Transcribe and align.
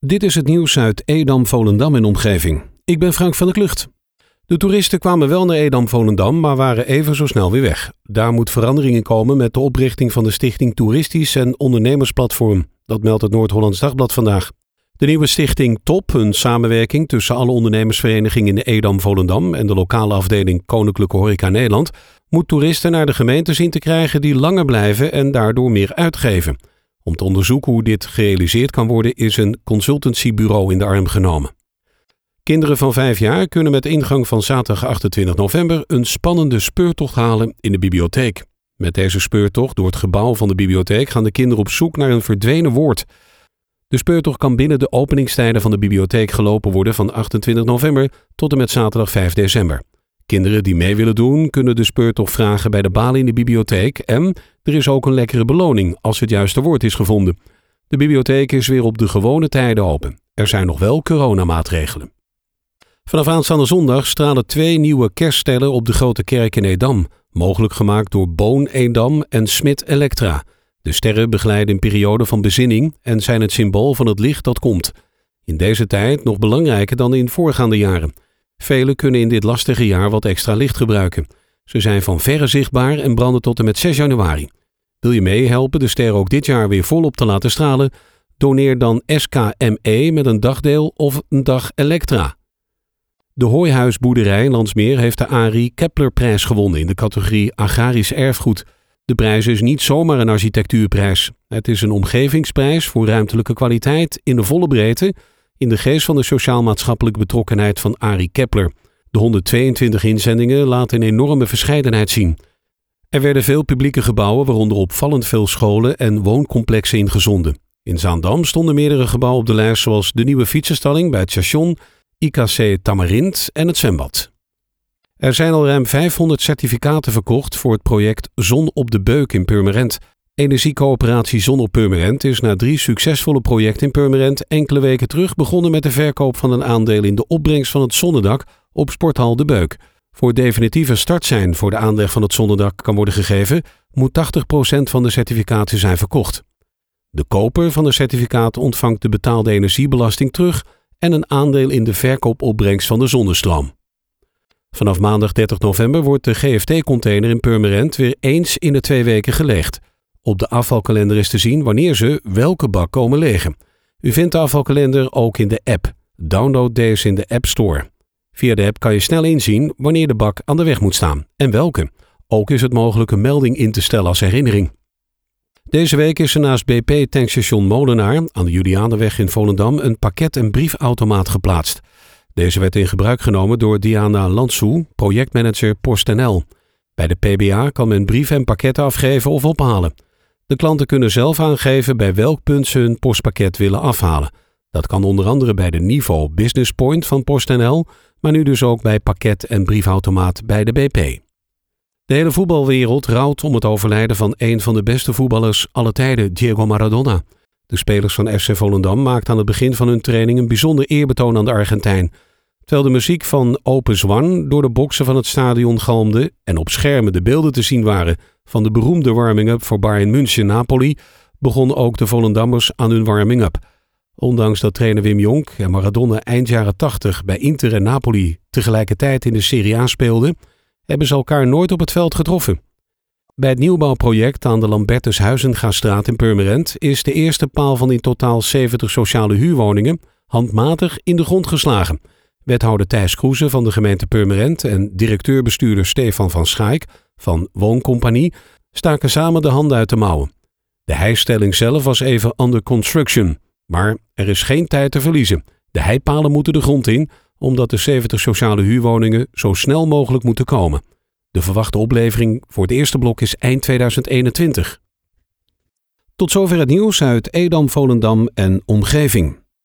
Dit 0.00 0.22
is 0.22 0.34
het 0.34 0.46
nieuws 0.46 0.78
uit 0.78 1.02
Edam, 1.04 1.46
Volendam 1.46 1.94
en 1.94 2.04
omgeving. 2.04 2.62
Ik 2.84 2.98
ben 2.98 3.12
Frank 3.12 3.34
van 3.34 3.46
der 3.46 3.56
Klucht. 3.56 3.88
De 4.46 4.56
toeristen 4.56 4.98
kwamen 4.98 5.28
wel 5.28 5.44
naar 5.44 5.56
Edam, 5.56 5.88
Volendam, 5.88 6.40
maar 6.40 6.56
waren 6.56 6.86
even 6.86 7.14
zo 7.14 7.26
snel 7.26 7.50
weer 7.50 7.62
weg. 7.62 7.92
Daar 8.02 8.32
moet 8.32 8.50
verandering 8.50 8.94
in 8.96 9.02
komen 9.02 9.36
met 9.36 9.52
de 9.52 9.60
oprichting 9.60 10.12
van 10.12 10.24
de 10.24 10.30
Stichting 10.30 10.74
Toeristisch 10.74 11.36
en 11.36 11.58
Ondernemersplatform. 11.58 12.66
Dat 12.86 13.02
meldt 13.02 13.22
het 13.22 13.32
Noord-Hollands 13.32 13.80
Dagblad 13.80 14.12
vandaag. 14.12 14.50
De 14.92 15.06
nieuwe 15.06 15.26
stichting 15.26 15.78
TOP, 15.82 16.14
een 16.14 16.32
samenwerking 16.32 17.08
tussen 17.08 17.36
alle 17.36 17.50
ondernemersverenigingen 17.50 18.56
in 18.56 18.62
Edam, 18.62 19.00
Volendam 19.00 19.54
en 19.54 19.66
de 19.66 19.74
lokale 19.74 20.14
afdeling 20.14 20.62
Koninklijke 20.66 21.16
Horeca 21.16 21.48
Nederland, 21.48 21.90
moet 22.28 22.48
toeristen 22.48 22.90
naar 22.90 23.06
de 23.06 23.14
gemeente 23.14 23.52
zien 23.52 23.70
te 23.70 23.78
krijgen 23.78 24.20
die 24.20 24.34
langer 24.34 24.64
blijven 24.64 25.12
en 25.12 25.30
daardoor 25.30 25.70
meer 25.70 25.94
uitgeven. 25.94 26.56
Om 27.08 27.16
te 27.16 27.24
onderzoeken 27.24 27.72
hoe 27.72 27.82
dit 27.82 28.06
gerealiseerd 28.06 28.70
kan 28.70 28.86
worden, 28.86 29.14
is 29.14 29.36
een 29.36 29.60
consultancybureau 29.64 30.72
in 30.72 30.78
de 30.78 30.84
arm 30.84 31.06
genomen. 31.06 31.50
Kinderen 32.42 32.76
van 32.76 32.92
vijf 32.92 33.18
jaar 33.18 33.48
kunnen 33.48 33.72
met 33.72 33.86
ingang 33.86 34.28
van 34.28 34.42
zaterdag 34.42 34.86
28 34.86 35.34
november 35.34 35.84
een 35.86 36.04
spannende 36.04 36.58
speurtocht 36.58 37.14
halen 37.14 37.54
in 37.60 37.72
de 37.72 37.78
bibliotheek. 37.78 38.44
Met 38.76 38.94
deze 38.94 39.20
speurtocht 39.20 39.76
door 39.76 39.86
het 39.86 39.96
gebouw 39.96 40.34
van 40.34 40.48
de 40.48 40.54
bibliotheek 40.54 41.08
gaan 41.08 41.24
de 41.24 41.30
kinderen 41.30 41.58
op 41.58 41.68
zoek 41.68 41.96
naar 41.96 42.10
een 42.10 42.22
verdwenen 42.22 42.72
woord. 42.72 43.04
De 43.86 43.96
speurtocht 43.96 44.38
kan 44.38 44.56
binnen 44.56 44.78
de 44.78 44.92
openingstijden 44.92 45.60
van 45.60 45.70
de 45.70 45.78
bibliotheek 45.78 46.30
gelopen 46.30 46.72
worden 46.72 46.94
van 46.94 47.12
28 47.12 47.64
november 47.64 48.10
tot 48.34 48.52
en 48.52 48.58
met 48.58 48.70
zaterdag 48.70 49.10
5 49.10 49.32
december. 49.32 49.82
Kinderen 50.28 50.62
die 50.62 50.76
mee 50.76 50.96
willen 50.96 51.14
doen, 51.14 51.50
kunnen 51.50 51.76
de 51.76 51.84
speurtocht 51.84 52.32
vragen 52.32 52.70
bij 52.70 52.82
de 52.82 52.90
balie 52.90 53.20
in 53.20 53.26
de 53.26 53.32
bibliotheek 53.32 53.98
en 53.98 54.36
er 54.62 54.74
is 54.74 54.88
ook 54.88 55.06
een 55.06 55.12
lekkere 55.12 55.44
beloning 55.44 55.98
als 56.00 56.20
het 56.20 56.30
juiste 56.30 56.60
woord 56.60 56.84
is 56.84 56.94
gevonden. 56.94 57.38
De 57.86 57.96
bibliotheek 57.96 58.52
is 58.52 58.66
weer 58.66 58.82
op 58.82 58.98
de 58.98 59.08
gewone 59.08 59.48
tijden 59.48 59.84
open. 59.84 60.18
Er 60.34 60.46
zijn 60.46 60.66
nog 60.66 60.78
wel 60.78 61.02
coronamaatregelen. 61.02 62.12
Vanaf 63.04 63.28
aanstaande 63.28 63.64
zondag 63.64 64.06
stralen 64.06 64.46
twee 64.46 64.78
nieuwe 64.78 65.12
kerststellen 65.12 65.72
op 65.72 65.86
de 65.86 65.92
Grote 65.92 66.24
Kerk 66.24 66.56
in 66.56 66.64
Edam, 66.64 67.06
mogelijk 67.30 67.72
gemaakt 67.72 68.12
door 68.12 68.34
Boon 68.34 68.66
Edam 68.66 69.24
en 69.28 69.46
Smit 69.46 69.86
Electra. 69.86 70.44
De 70.82 70.92
sterren 70.92 71.30
begeleiden 71.30 71.74
een 71.74 71.80
periode 71.80 72.26
van 72.26 72.40
bezinning 72.40 72.96
en 73.02 73.20
zijn 73.20 73.40
het 73.40 73.52
symbool 73.52 73.94
van 73.94 74.06
het 74.06 74.18
licht 74.18 74.44
dat 74.44 74.58
komt. 74.58 74.92
In 75.44 75.56
deze 75.56 75.86
tijd 75.86 76.24
nog 76.24 76.38
belangrijker 76.38 76.96
dan 76.96 77.14
in 77.14 77.28
voorgaande 77.28 77.78
jaren. 77.78 78.12
Velen 78.62 78.96
kunnen 78.96 79.20
in 79.20 79.28
dit 79.28 79.44
lastige 79.44 79.86
jaar 79.86 80.10
wat 80.10 80.24
extra 80.24 80.54
licht 80.54 80.76
gebruiken. 80.76 81.26
Ze 81.64 81.80
zijn 81.80 82.02
van 82.02 82.20
verre 82.20 82.46
zichtbaar 82.46 82.98
en 82.98 83.14
branden 83.14 83.40
tot 83.40 83.58
en 83.58 83.64
met 83.64 83.78
6 83.78 83.96
januari. 83.96 84.48
Wil 84.98 85.12
je 85.12 85.22
meehelpen 85.22 85.80
de 85.80 85.88
sterren 85.88 86.14
ook 86.14 86.30
dit 86.30 86.46
jaar 86.46 86.68
weer 86.68 86.84
volop 86.84 87.16
te 87.16 87.24
laten 87.24 87.50
stralen? 87.50 87.90
Doneer 88.36 88.78
dan 88.78 89.02
SKME 89.06 90.10
met 90.12 90.26
een 90.26 90.40
dagdeel 90.40 90.92
of 90.96 91.22
een 91.28 91.44
dag 91.44 91.70
Elektra. 91.74 92.36
De 93.32 93.44
Hooihuisboerderij 93.44 94.48
Landsmeer 94.50 94.98
heeft 94.98 95.18
de 95.18 95.28
Arie 95.28 95.72
Keplerprijs 95.74 96.44
gewonnen 96.44 96.80
in 96.80 96.86
de 96.86 96.94
categorie 96.94 97.54
Agrarisch 97.54 98.12
Erfgoed. 98.12 98.64
De 99.04 99.14
prijs 99.14 99.46
is 99.46 99.60
niet 99.60 99.80
zomaar 99.80 100.18
een 100.18 100.28
architectuurprijs. 100.28 101.30
Het 101.48 101.68
is 101.68 101.82
een 101.82 101.90
omgevingsprijs 101.90 102.86
voor 102.86 103.06
ruimtelijke 103.06 103.52
kwaliteit 103.52 104.20
in 104.22 104.36
de 104.36 104.42
volle 104.42 104.66
breedte, 104.66 105.14
in 105.58 105.68
de 105.68 105.78
geest 105.78 106.04
van 106.04 106.16
de 106.16 106.22
sociaal-maatschappelijke 106.22 107.18
betrokkenheid 107.18 107.80
van 107.80 107.98
Arie 107.98 108.28
Kepler. 108.32 108.72
De 109.10 109.18
122 109.18 110.04
inzendingen 110.04 110.66
laten 110.66 111.02
een 111.02 111.08
enorme 111.08 111.46
verscheidenheid 111.46 112.10
zien. 112.10 112.38
Er 113.08 113.20
werden 113.20 113.42
veel 113.42 113.62
publieke 113.62 114.02
gebouwen, 114.02 114.46
waaronder 114.46 114.76
opvallend 114.76 115.26
veel 115.26 115.46
scholen 115.46 115.96
en 115.96 116.22
wooncomplexen 116.22 116.98
ingezonden. 116.98 117.58
In 117.82 117.98
Zaandam 117.98 118.44
stonden 118.44 118.74
meerdere 118.74 119.06
gebouwen 119.06 119.40
op 119.40 119.46
de 119.46 119.54
lijst, 119.54 119.82
zoals 119.82 120.12
de 120.12 120.24
nieuwe 120.24 120.46
fietsenstalling 120.46 121.10
bij 121.10 121.20
het 121.20 121.30
station, 121.30 121.78
IKC 122.18 122.76
Tamarind 122.82 123.48
en 123.52 123.66
het 123.66 123.76
zwembad. 123.76 124.30
Er 125.16 125.34
zijn 125.34 125.52
al 125.52 125.66
ruim 125.66 125.86
500 125.86 126.40
certificaten 126.40 127.12
verkocht 127.12 127.56
voor 127.56 127.72
het 127.72 127.82
project 127.82 128.28
Zon 128.34 128.70
op 128.74 128.90
de 128.90 129.00
Beuk 129.00 129.32
in 129.32 129.44
Purmerend. 129.44 129.98
Energiecoöperatie 130.38 131.40
Zon 131.40 131.60
op 131.60 131.72
Purmerend 131.72 132.24
is 132.24 132.40
na 132.40 132.56
drie 132.56 132.78
succesvolle 132.78 133.40
projecten 133.40 133.86
in 133.86 133.90
Purmerend 133.90 134.46
enkele 134.46 134.80
weken 134.80 135.08
terug 135.08 135.34
begonnen 135.34 135.70
met 135.70 135.82
de 135.82 135.90
verkoop 135.90 136.36
van 136.36 136.52
een 136.52 136.64
aandeel 136.64 137.04
in 137.04 137.14
de 137.14 137.26
opbrengst 137.26 137.70
van 137.70 137.80
het 137.80 137.94
zonnedak 137.94 138.44
op 138.72 138.90
Sporthal 138.90 139.36
de 139.36 139.44
Beuk. 139.44 139.76
Voor 140.10 140.34
definitieve 140.34 140.96
start 140.96 141.24
zijn 141.24 141.54
voor 141.54 141.70
de 141.70 141.76
aanleg 141.76 142.12
van 142.12 142.22
het 142.22 142.32
zonnedak 142.32 142.76
kan 142.76 142.94
worden 142.94 143.14
gegeven, 143.14 143.62
moet 143.92 144.18
80% 144.78 144.82
van 144.82 145.02
de 145.02 145.10
certificaten 145.10 145.78
zijn 145.78 145.96
verkocht. 145.96 146.42
De 147.10 147.24
koper 147.28 147.72
van 147.72 147.84
de 147.84 147.92
certificaat 147.92 148.56
ontvangt 148.56 149.02
de 149.02 149.08
betaalde 149.08 149.50
energiebelasting 149.50 150.32
terug 150.32 150.64
en 150.98 151.12
een 151.12 151.30
aandeel 151.30 151.70
in 151.70 151.84
de 151.84 151.94
verkoopopbrengst 151.94 152.86
van 152.86 152.98
de 152.98 153.06
zonnestroom. 153.06 153.72
Vanaf 154.70 154.98
maandag 154.98 155.32
30 155.32 155.58
november 155.58 156.02
wordt 156.02 156.24
de 156.24 156.34
GFT-container 156.34 157.30
in 157.30 157.40
Purmerend 157.40 157.96
weer 157.96 158.16
eens 158.20 158.58
in 158.58 158.72
de 158.72 158.80
twee 158.80 159.04
weken 159.04 159.32
gelegd. 159.32 159.78
Op 160.28 160.38
de 160.38 160.48
afvalkalender 160.48 161.16
is 161.16 161.28
te 161.28 161.38
zien 161.38 161.62
wanneer 161.62 161.94
ze 161.94 162.20
welke 162.22 162.68
bak 162.68 162.90
komen 162.90 163.18
legen. 163.18 163.56
U 164.00 164.12
vindt 164.12 164.32
de 164.32 164.38
afvalkalender 164.38 165.12
ook 165.12 165.38
in 165.38 165.48
de 165.48 165.60
app. 165.64 165.92
Download 166.16 166.74
deze 166.74 167.08
in 167.08 167.14
de 167.14 167.26
App 167.28 167.46
Store. 167.46 167.90
Via 168.32 168.54
de 168.54 168.66
app 168.66 168.78
kan 168.78 168.92
je 168.92 169.00
snel 169.00 169.24
inzien 169.24 169.72
wanneer 169.76 170.06
de 170.06 170.14
bak 170.14 170.40
aan 170.44 170.56
de 170.56 170.64
weg 170.64 170.80
moet 170.80 170.94
staan 170.94 171.26
en 171.36 171.50
welke. 171.50 171.90
Ook 172.26 172.50
is 172.50 172.62
het 172.62 172.72
mogelijk 172.72 173.10
een 173.10 173.20
melding 173.20 173.56
in 173.56 173.72
te 173.72 173.82
stellen 173.82 174.06
als 174.06 174.20
herinnering. 174.20 174.70
Deze 175.64 175.96
week 175.96 176.18
is 176.18 176.34
er 176.34 176.40
naast 176.40 176.64
BP 176.64 177.06
tankstation 177.10 177.66
Molenaar 177.66 178.22
aan 178.32 178.44
de 178.44 178.50
Julianenweg 178.50 179.18
in 179.18 179.28
Volendam 179.28 179.78
een 179.78 179.98
pakket- 179.98 180.36
en 180.36 180.50
briefautomaat 180.50 181.28
geplaatst. 181.28 181.80
Deze 182.34 182.60
werd 182.60 182.76
in 182.76 182.88
gebruik 182.88 183.20
genomen 183.20 183.58
door 183.58 183.78
Diana 183.80 184.28
Lansou, 184.28 184.84
projectmanager 184.94 185.74
PostNL. 185.74 186.42
Bij 186.94 187.06
de 187.06 187.14
PBA 187.14 187.70
kan 187.70 187.88
men 187.88 188.04
brieven 188.04 188.36
en 188.36 188.44
pakketten 188.44 188.84
afgeven 188.84 189.30
of 189.30 189.44
ophalen. 189.44 190.06
De 190.48 190.56
klanten 190.56 190.86
kunnen 190.86 191.10
zelf 191.10 191.40
aangeven 191.40 191.96
bij 191.96 192.14
welk 192.14 192.42
punt 192.42 192.66
ze 192.66 192.78
hun 192.78 192.98
postpakket 192.98 193.56
willen 193.56 193.80
afhalen. 193.80 194.30
Dat 194.70 194.86
kan 194.86 195.04
onder 195.04 195.26
andere 195.26 195.54
bij 195.54 195.70
de 195.70 195.80
Niveau 195.80 196.28
Business 196.28 196.72
Point 196.72 197.06
van 197.06 197.24
PostNL, 197.24 197.86
maar 198.20 198.32
nu 198.32 198.42
dus 198.42 198.62
ook 198.62 198.82
bij 198.82 199.00
pakket- 199.00 199.44
en 199.44 199.64
briefautomaat 199.64 200.46
bij 200.46 200.64
de 200.64 200.72
BP. 200.72 201.20
De 202.04 202.14
hele 202.14 202.30
voetbalwereld 202.30 203.06
rouwt 203.06 203.44
om 203.44 203.54
het 203.54 203.64
overlijden 203.64 204.16
van 204.16 204.34
een 204.36 204.60
van 204.60 204.74
de 204.74 204.82
beste 204.82 205.12
voetballers 205.12 205.66
alle 205.72 205.92
tijden, 205.92 206.32
Diego 206.32 206.66
Maradona. 206.66 207.22
De 207.66 207.76
spelers 207.76 208.14
van 208.14 208.38
FC 208.38 208.56
Volendam 208.56 209.02
maakten 209.02 209.30
aan 209.30 209.38
het 209.38 209.46
begin 209.46 209.74
van 209.74 209.88
hun 209.88 210.00
training 210.00 210.38
een 210.38 210.48
bijzonder 210.48 210.84
eerbetoon 210.84 211.36
aan 211.36 211.44
de 211.44 211.52
Argentijn. 211.52 212.12
Terwijl 212.68 212.88
de 212.88 212.94
muziek 212.94 213.24
van 213.24 213.60
Open 213.62 213.96
Zwan 213.96 214.48
door 214.48 214.62
de 214.62 214.70
boksen 214.70 215.04
van 215.04 215.16
het 215.16 215.26
stadion 215.26 215.80
galmde 215.80 216.32
en 216.44 216.56
op 216.56 216.68
schermen 216.68 217.12
de 217.12 217.22
beelden 217.22 217.52
te 217.52 217.62
zien 217.62 217.82
waren 217.82 218.16
van 218.44 218.62
de 218.62 218.70
beroemde 218.70 219.12
warming-up 219.12 219.64
voor 219.64 219.78
Bayern 219.78 220.10
München-Napoli, 220.10 220.96
begonnen 221.38 221.76
ook 221.76 221.96
de 221.96 222.06
Volendammers 222.06 222.72
aan 222.76 222.90
hun 222.90 223.04
warming-up. 223.04 223.58
Ondanks 224.14 224.60
dat 224.60 224.74
trainer 224.74 225.02
Wim 225.02 225.18
Jonk 225.18 225.50
en 225.58 225.70
Maradona 225.70 226.20
eind 226.20 226.48
jaren 226.48 226.76
80 226.76 227.24
bij 227.24 227.38
Inter 227.38 227.74
en 227.74 227.82
Napoli 227.82 228.38
tegelijkertijd 228.50 229.24
in 229.24 229.32
de 229.32 229.40
Serie 229.40 229.76
A 229.76 229.86
speelden, 229.86 230.36
hebben 230.84 231.06
ze 231.06 231.14
elkaar 231.14 231.46
nooit 231.46 231.72
op 231.72 231.80
het 231.80 231.92
veld 231.92 232.14
getroffen. 232.14 232.60
Bij 233.34 233.50
het 233.50 233.58
nieuwbouwproject 233.58 234.44
aan 234.44 234.60
de 234.60 234.68
Lambertus 234.68 235.18
Huizengastraat 235.18 236.08
in 236.08 236.16
Purmerend 236.16 236.74
is 236.78 237.02
de 237.02 237.12
eerste 237.12 237.46
paal 237.46 237.76
van 237.76 237.92
in 237.92 238.00
totaal 238.00 238.42
70 238.42 238.90
sociale 238.90 239.34
huurwoningen 239.34 240.00
handmatig 240.26 240.98
in 241.02 241.16
de 241.16 241.24
grond 241.24 241.46
geslagen. 241.46 242.00
Wethouder 242.48 242.86
Thijs 242.86 243.14
Kroeze 243.14 243.50
van 243.50 243.64
de 243.64 243.72
gemeente 243.72 244.06
Purmerend 244.06 244.64
en 244.64 244.90
directeur-bestuurder 244.96 245.86
Stefan 245.86 246.30
van 246.30 246.46
Schaik 246.46 246.84
van 247.16 247.48
Wooncompagnie 247.52 248.32
staken 248.70 249.10
samen 249.10 249.42
de 249.42 249.48
handen 249.48 249.76
uit 249.76 249.88
de 249.88 249.96
mouwen. 249.96 250.32
De 250.84 250.94
heistelling 250.94 251.54
zelf 251.54 251.84
was 251.84 252.00
even 252.00 252.32
under 252.36 252.62
construction, 252.62 253.38
maar 253.66 253.98
er 254.14 254.28
is 254.28 254.42
geen 254.42 254.66
tijd 254.66 254.90
te 254.90 255.00
verliezen. 255.00 255.44
De 255.70 255.80
heipalen 255.80 256.32
moeten 256.32 256.52
de 256.52 256.60
grond 256.60 256.86
in, 256.86 257.10
omdat 257.38 257.70
de 257.70 257.76
70 257.76 258.20
sociale 258.20 258.62
huurwoningen 258.62 259.28
zo 259.32 259.52
snel 259.52 259.86
mogelijk 259.86 260.24
moeten 260.24 260.44
komen. 260.44 260.82
De 261.30 261.42
verwachte 261.42 261.78
oplevering 261.78 262.44
voor 262.46 262.62
het 262.62 262.72
eerste 262.72 262.98
blok 262.98 263.20
is 263.20 263.36
eind 263.36 263.62
2021. 263.62 264.80
Tot 266.16 266.30
zover 266.30 266.58
het 266.58 266.68
nieuws 266.68 267.02
uit 267.02 267.34
Edam, 267.34 267.68
Volendam 267.68 268.28
en 268.34 268.62
omgeving. 268.64 269.46